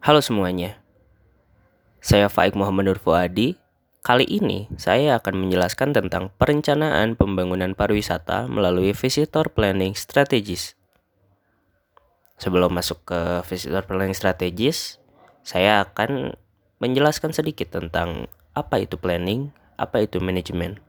Halo 0.00 0.24
semuanya, 0.24 0.80
saya 2.00 2.32
Faik 2.32 2.56
Muhammad 2.56 2.88
Nur 2.88 2.96
Fuadi. 2.96 3.60
Kali 4.00 4.24
ini 4.24 4.64
saya 4.80 5.20
akan 5.20 5.44
menjelaskan 5.44 5.92
tentang 5.92 6.32
perencanaan 6.40 7.20
pembangunan 7.20 7.76
pariwisata 7.76 8.48
melalui 8.48 8.96
visitor 8.96 9.52
planning 9.52 9.92
strategis. 9.92 10.72
Sebelum 12.40 12.72
masuk 12.72 13.12
ke 13.12 13.44
visitor 13.44 13.84
planning 13.84 14.16
strategis, 14.16 14.96
saya 15.44 15.84
akan 15.84 16.32
menjelaskan 16.80 17.36
sedikit 17.36 17.68
tentang 17.68 18.24
apa 18.56 18.80
itu 18.80 18.96
planning, 18.96 19.52
apa 19.76 20.00
itu 20.00 20.16
manajemen. 20.16 20.80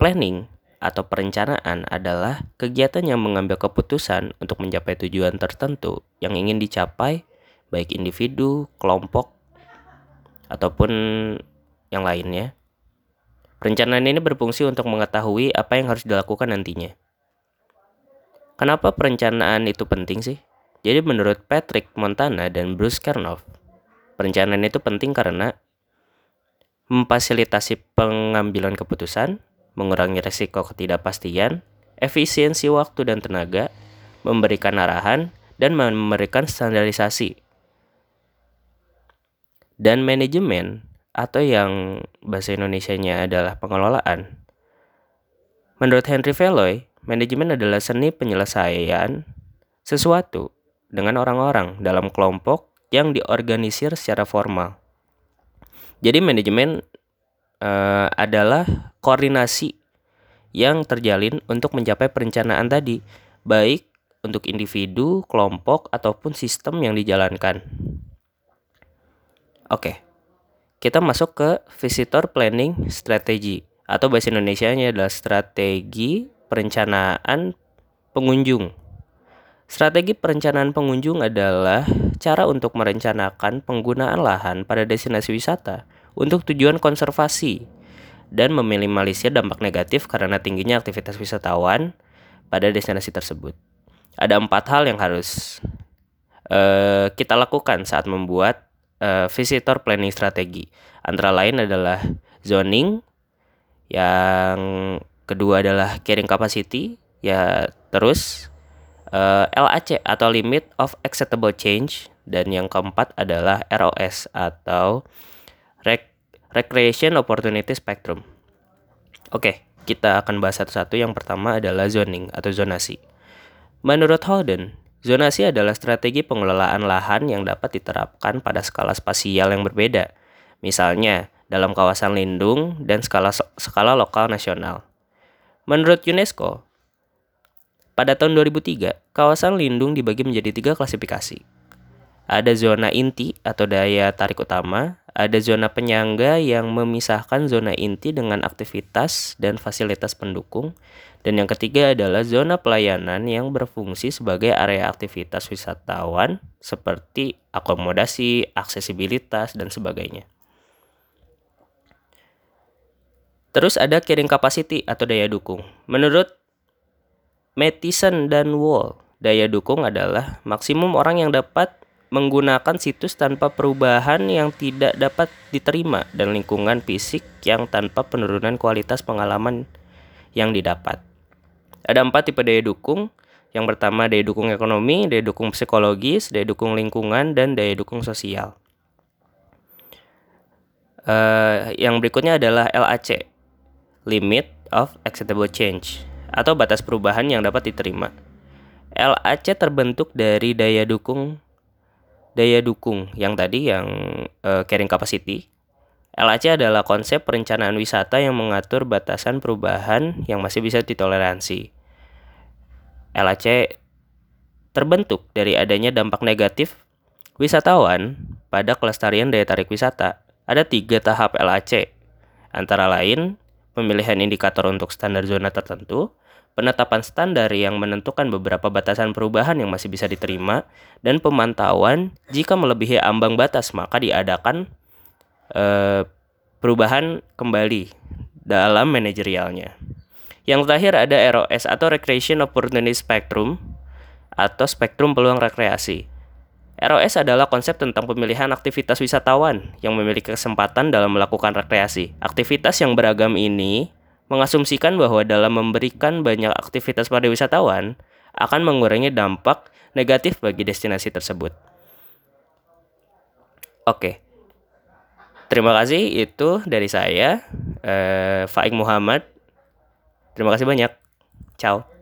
Planning 0.00 0.48
atau 0.80 1.04
perencanaan 1.04 1.84
adalah 1.92 2.48
kegiatan 2.56 3.04
yang 3.04 3.20
mengambil 3.20 3.60
keputusan 3.60 4.32
untuk 4.40 4.64
mencapai 4.64 4.96
tujuan 5.04 5.36
tertentu 5.36 6.00
yang 6.24 6.32
ingin 6.32 6.56
dicapai 6.56 7.28
baik 7.70 7.94
individu, 7.94 8.70
kelompok, 8.78 9.34
ataupun 10.46 10.90
yang 11.90 12.02
lainnya. 12.06 12.54
Perencanaan 13.56 14.04
ini 14.04 14.20
berfungsi 14.20 14.68
untuk 14.68 14.86
mengetahui 14.86 15.50
apa 15.56 15.80
yang 15.80 15.88
harus 15.88 16.04
dilakukan 16.04 16.52
nantinya. 16.52 16.92
Kenapa 18.56 18.92
perencanaan 18.92 19.68
itu 19.68 19.84
penting 19.88 20.20
sih? 20.20 20.38
Jadi 20.84 21.02
menurut 21.02 21.44
Patrick 21.48 21.90
Montana 21.98 22.46
dan 22.52 22.78
Bruce 22.78 23.02
Kernoff, 23.02 23.42
perencanaan 24.20 24.62
itu 24.62 24.78
penting 24.78 25.16
karena 25.16 25.56
memfasilitasi 26.86 27.82
pengambilan 27.98 28.78
keputusan, 28.78 29.42
mengurangi 29.74 30.22
resiko 30.22 30.62
ketidakpastian, 30.62 31.66
efisiensi 31.98 32.70
waktu 32.70 33.08
dan 33.08 33.18
tenaga, 33.18 33.74
memberikan 34.22 34.78
arahan, 34.78 35.34
dan 35.58 35.74
memberikan 35.74 36.46
standarisasi 36.46 37.45
dan 39.76 40.04
manajemen 40.04 40.84
atau 41.16 41.40
yang 41.40 42.04
bahasa 42.20 42.52
Indonesia-nya 42.52 43.24
adalah 43.24 43.56
pengelolaan. 43.56 44.36
Menurut 45.80 46.04
Henry 46.08 46.32
Veloy, 46.32 46.84
manajemen 47.04 47.56
adalah 47.56 47.80
seni 47.80 48.12
penyelesaian 48.12 49.24
sesuatu 49.84 50.52
dengan 50.88 51.20
orang-orang 51.20 51.80
dalam 51.80 52.08
kelompok 52.12 52.72
yang 52.92 53.12
diorganisir 53.12 53.92
secara 53.96 54.24
formal. 54.24 54.76
Jadi 56.00 56.20
manajemen 56.20 56.84
uh, 57.60 58.08
adalah 58.12 58.92
koordinasi 59.00 59.76
yang 60.56 60.84
terjalin 60.88 61.44
untuk 61.48 61.76
mencapai 61.76 62.08
perencanaan 62.08 62.68
tadi, 62.72 63.04
baik 63.44 63.84
untuk 64.24 64.48
individu, 64.48 65.24
kelompok, 65.28 65.92
ataupun 65.92 66.32
sistem 66.32 66.80
yang 66.80 66.96
dijalankan. 66.96 67.60
Oke, 69.66 69.98
kita 70.78 71.02
masuk 71.02 71.34
ke 71.34 71.50
visitor 71.82 72.30
planning 72.30 72.86
strategi 72.86 73.66
atau 73.90 74.06
bahasa 74.06 74.30
Indonesia-nya 74.30 74.94
adalah 74.94 75.10
strategi 75.10 76.30
perencanaan 76.46 77.58
pengunjung. 78.14 78.70
Strategi 79.66 80.14
perencanaan 80.14 80.70
pengunjung 80.70 81.26
adalah 81.26 81.82
cara 82.22 82.46
untuk 82.46 82.78
merencanakan 82.78 83.66
penggunaan 83.66 84.22
lahan 84.22 84.62
pada 84.62 84.86
destinasi 84.86 85.34
wisata 85.34 85.90
untuk 86.14 86.46
tujuan 86.46 86.78
konservasi 86.78 87.66
dan 88.30 88.54
meminimalisir 88.54 89.34
dampak 89.34 89.58
negatif 89.58 90.06
karena 90.06 90.38
tingginya 90.38 90.78
aktivitas 90.78 91.18
wisatawan 91.18 91.98
pada 92.46 92.70
destinasi 92.70 93.10
tersebut. 93.10 93.58
Ada 94.14 94.38
empat 94.38 94.70
hal 94.70 94.86
yang 94.86 95.02
harus 95.02 95.58
uh, 96.50 97.10
kita 97.18 97.34
lakukan 97.34 97.82
saat 97.82 98.06
membuat 98.06 98.65
uh, 99.00 99.26
visitor 99.30 99.82
planning 99.82 100.12
strategi. 100.12 100.68
Antara 101.06 101.30
lain 101.30 101.62
adalah 101.62 102.02
zoning, 102.42 103.02
yang 103.90 104.58
kedua 105.26 105.62
adalah 105.62 106.02
carrying 106.02 106.30
capacity, 106.30 106.98
ya 107.22 107.70
terus 107.90 108.50
uh, 109.10 109.46
eh, 109.50 109.62
LAC 109.62 110.02
atau 110.02 110.28
limit 110.30 110.66
of 110.78 110.98
acceptable 111.06 111.54
change 111.54 112.10
dan 112.26 112.50
yang 112.50 112.66
keempat 112.66 113.14
adalah 113.14 113.62
ROS 113.70 114.26
atau 114.34 115.06
Rec 115.86 116.10
recreation 116.50 117.14
opportunity 117.14 117.70
spectrum. 117.70 118.26
Oke, 119.30 119.62
kita 119.86 120.18
akan 120.18 120.42
bahas 120.42 120.58
satu-satu. 120.58 120.98
Yang 120.98 121.14
pertama 121.22 121.62
adalah 121.62 121.86
zoning 121.86 122.26
atau 122.34 122.50
zonasi. 122.50 122.98
Menurut 123.86 124.18
Holden, 124.26 124.74
Zonasi 125.06 125.46
adalah 125.46 125.70
strategi 125.78 126.26
pengelolaan 126.26 126.82
lahan 126.82 127.30
yang 127.30 127.46
dapat 127.46 127.78
diterapkan 127.78 128.42
pada 128.42 128.58
skala 128.66 128.90
spasial 128.90 129.54
yang 129.54 129.62
berbeda, 129.62 130.10
misalnya 130.66 131.30
dalam 131.46 131.78
kawasan 131.78 132.18
lindung 132.18 132.82
dan 132.82 133.06
skala 133.06 133.30
skala 133.54 133.94
lokal 133.94 134.26
nasional. 134.26 134.82
Menurut 135.62 136.02
UNESCO, 136.02 136.66
pada 137.94 138.18
tahun 138.18 138.34
2003, 138.34 138.98
kawasan 139.14 139.54
lindung 139.54 139.94
dibagi 139.94 140.26
menjadi 140.26 140.50
tiga 140.50 140.72
klasifikasi. 140.74 141.38
Ada 142.26 142.58
zona 142.58 142.90
inti 142.90 143.38
atau 143.46 143.70
daya 143.70 144.10
tarik 144.10 144.42
utama, 144.42 144.98
ada 145.14 145.38
zona 145.38 145.70
penyangga 145.70 146.42
yang 146.42 146.74
memisahkan 146.74 147.46
zona 147.46 147.70
inti 147.78 148.10
dengan 148.10 148.42
aktivitas 148.42 149.38
dan 149.38 149.54
fasilitas 149.54 150.18
pendukung, 150.18 150.74
dan 151.26 151.42
yang 151.42 151.50
ketiga 151.50 151.90
adalah 151.90 152.22
zona 152.22 152.54
pelayanan 152.54 153.26
yang 153.26 153.50
berfungsi 153.50 154.14
sebagai 154.14 154.54
area 154.54 154.86
aktivitas 154.86 155.50
wisatawan 155.50 156.38
seperti 156.62 157.34
akomodasi, 157.50 158.54
aksesibilitas, 158.54 159.58
dan 159.58 159.66
sebagainya. 159.66 160.22
Terus 163.50 163.74
ada 163.74 163.98
carrying 163.98 164.30
capacity 164.30 164.86
atau 164.86 165.02
daya 165.02 165.26
dukung. 165.26 165.66
Menurut 165.90 166.30
Matheson 167.58 168.30
dan 168.30 168.54
Wall, 168.54 168.94
daya 169.18 169.50
dukung 169.50 169.82
adalah 169.82 170.38
maksimum 170.46 170.94
orang 170.94 171.26
yang 171.26 171.34
dapat 171.34 171.74
menggunakan 172.14 172.78
situs 172.78 173.18
tanpa 173.18 173.50
perubahan 173.50 174.30
yang 174.30 174.54
tidak 174.54 174.94
dapat 174.94 175.26
diterima 175.50 176.06
dan 176.14 176.30
lingkungan 176.38 176.78
fisik 176.86 177.26
yang 177.42 177.66
tanpa 177.66 178.06
penurunan 178.06 178.54
kualitas 178.62 179.02
pengalaman 179.02 179.66
yang 180.30 180.54
didapat. 180.54 181.05
Ada 181.86 182.02
empat 182.02 182.28
tipe 182.28 182.42
daya 182.42 182.60
dukung. 182.60 183.08
Yang 183.54 183.64
pertama 183.72 184.10
daya 184.10 184.26
dukung 184.26 184.50
ekonomi, 184.50 185.06
daya 185.06 185.22
dukung 185.22 185.54
psikologis, 185.54 186.34
daya 186.34 186.44
dukung 186.44 186.74
lingkungan, 186.74 187.32
dan 187.32 187.54
daya 187.54 187.72
dukung 187.78 188.02
sosial. 188.02 188.58
Uh, 191.06 191.70
yang 191.78 192.02
berikutnya 192.02 192.36
adalah 192.36 192.66
LAC, 192.74 193.30
Limit 194.02 194.50
of 194.74 194.98
Acceptable 195.06 195.46
Change, 195.46 196.02
atau 196.34 196.58
batas 196.58 196.82
perubahan 196.82 197.30
yang 197.30 197.46
dapat 197.46 197.70
diterima. 197.70 198.10
LAC 198.90 199.54
terbentuk 199.54 200.10
dari 200.12 200.52
daya 200.52 200.82
dukung 200.82 201.38
daya 202.36 202.60
dukung 202.60 203.08
yang 203.16 203.32
tadi 203.32 203.72
yang 203.72 203.88
uh, 204.44 204.60
carrying 204.68 204.92
capacity 204.92 205.48
LAC 206.16 206.56
adalah 206.56 206.80
konsep 206.80 207.28
perencanaan 207.28 207.76
wisata 207.76 208.16
yang 208.16 208.32
mengatur 208.32 208.88
batasan 208.88 209.44
perubahan 209.44 210.24
yang 210.24 210.40
masih 210.40 210.64
bisa 210.64 210.80
ditoleransi. 210.80 211.75
LAC 213.16 213.80
terbentuk 214.76 215.24
dari 215.32 215.56
adanya 215.56 215.88
dampak 215.88 216.20
negatif 216.20 216.84
wisatawan 217.40 218.20
pada 218.52 218.76
kelestarian 218.76 219.32
daya 219.32 219.48
tarik 219.48 219.72
wisata. 219.72 220.20
Ada 220.44 220.68
tiga 220.68 221.00
tahap 221.00 221.34
LAC, 221.40 221.90
antara 222.52 222.86
lain 222.86 223.40
pemilihan 223.72 224.20
indikator 224.20 224.68
untuk 224.70 224.92
standar 224.94 225.26
zona 225.26 225.50
tertentu, 225.50 226.14
penetapan 226.56 227.02
standar 227.02 227.50
yang 227.50 227.76
menentukan 227.76 228.30
beberapa 228.30 228.70
batasan 228.70 229.10
perubahan 229.12 229.58
yang 229.58 229.68
masih 229.68 229.90
bisa 229.90 230.06
diterima, 230.06 230.64
dan 231.02 231.18
pemantauan 231.18 232.14
jika 232.30 232.54
melebihi 232.54 233.02
ambang 233.02 233.34
batas 233.34 233.74
maka 233.74 233.98
diadakan 233.98 234.70
eh, 235.52 236.06
perubahan 236.62 237.20
kembali 237.36 237.92
dalam 238.46 238.94
manajerialnya. 238.94 239.76
Yang 240.46 240.70
terakhir 240.70 240.92
ada 240.94 241.16
ROS 241.34 241.66
atau 241.66 241.90
Recreation 241.90 242.38
Opportunity 242.38 242.94
Spectrum 242.94 243.58
atau 244.30 244.64
spektrum 244.70 245.10
peluang 245.10 245.42
rekreasi. 245.42 246.06
ROS 246.78 247.18
adalah 247.18 247.50
konsep 247.50 247.80
tentang 247.82 248.06
pemilihan 248.06 248.52
aktivitas 248.54 249.02
wisatawan 249.02 249.74
yang 249.82 249.98
memiliki 249.98 250.30
kesempatan 250.30 250.94
dalam 250.94 251.18
melakukan 251.18 251.50
rekreasi. 251.56 252.14
Aktivitas 252.22 252.78
yang 252.78 252.94
beragam 252.94 253.34
ini 253.34 253.90
mengasumsikan 254.30 254.94
bahwa 254.94 255.26
dalam 255.26 255.56
memberikan 255.56 256.22
banyak 256.22 256.54
aktivitas 256.54 257.10
pada 257.10 257.26
wisatawan 257.26 257.98
akan 258.36 258.60
mengurangi 258.62 259.10
dampak 259.10 259.72
negatif 259.98 260.38
bagi 260.38 260.62
destinasi 260.62 261.10
tersebut. 261.10 261.56
Oke. 263.88 264.22
Terima 265.48 265.72
kasih 265.74 266.26
itu 266.26 266.60
dari 266.68 266.90
saya, 266.90 267.40
eh, 267.80 268.44
Faik 268.50 268.74
Muhammad 268.76 269.35
Terima 270.36 270.52
kasih 270.52 270.68
banyak. 270.68 270.92
Ciao. 271.56 271.95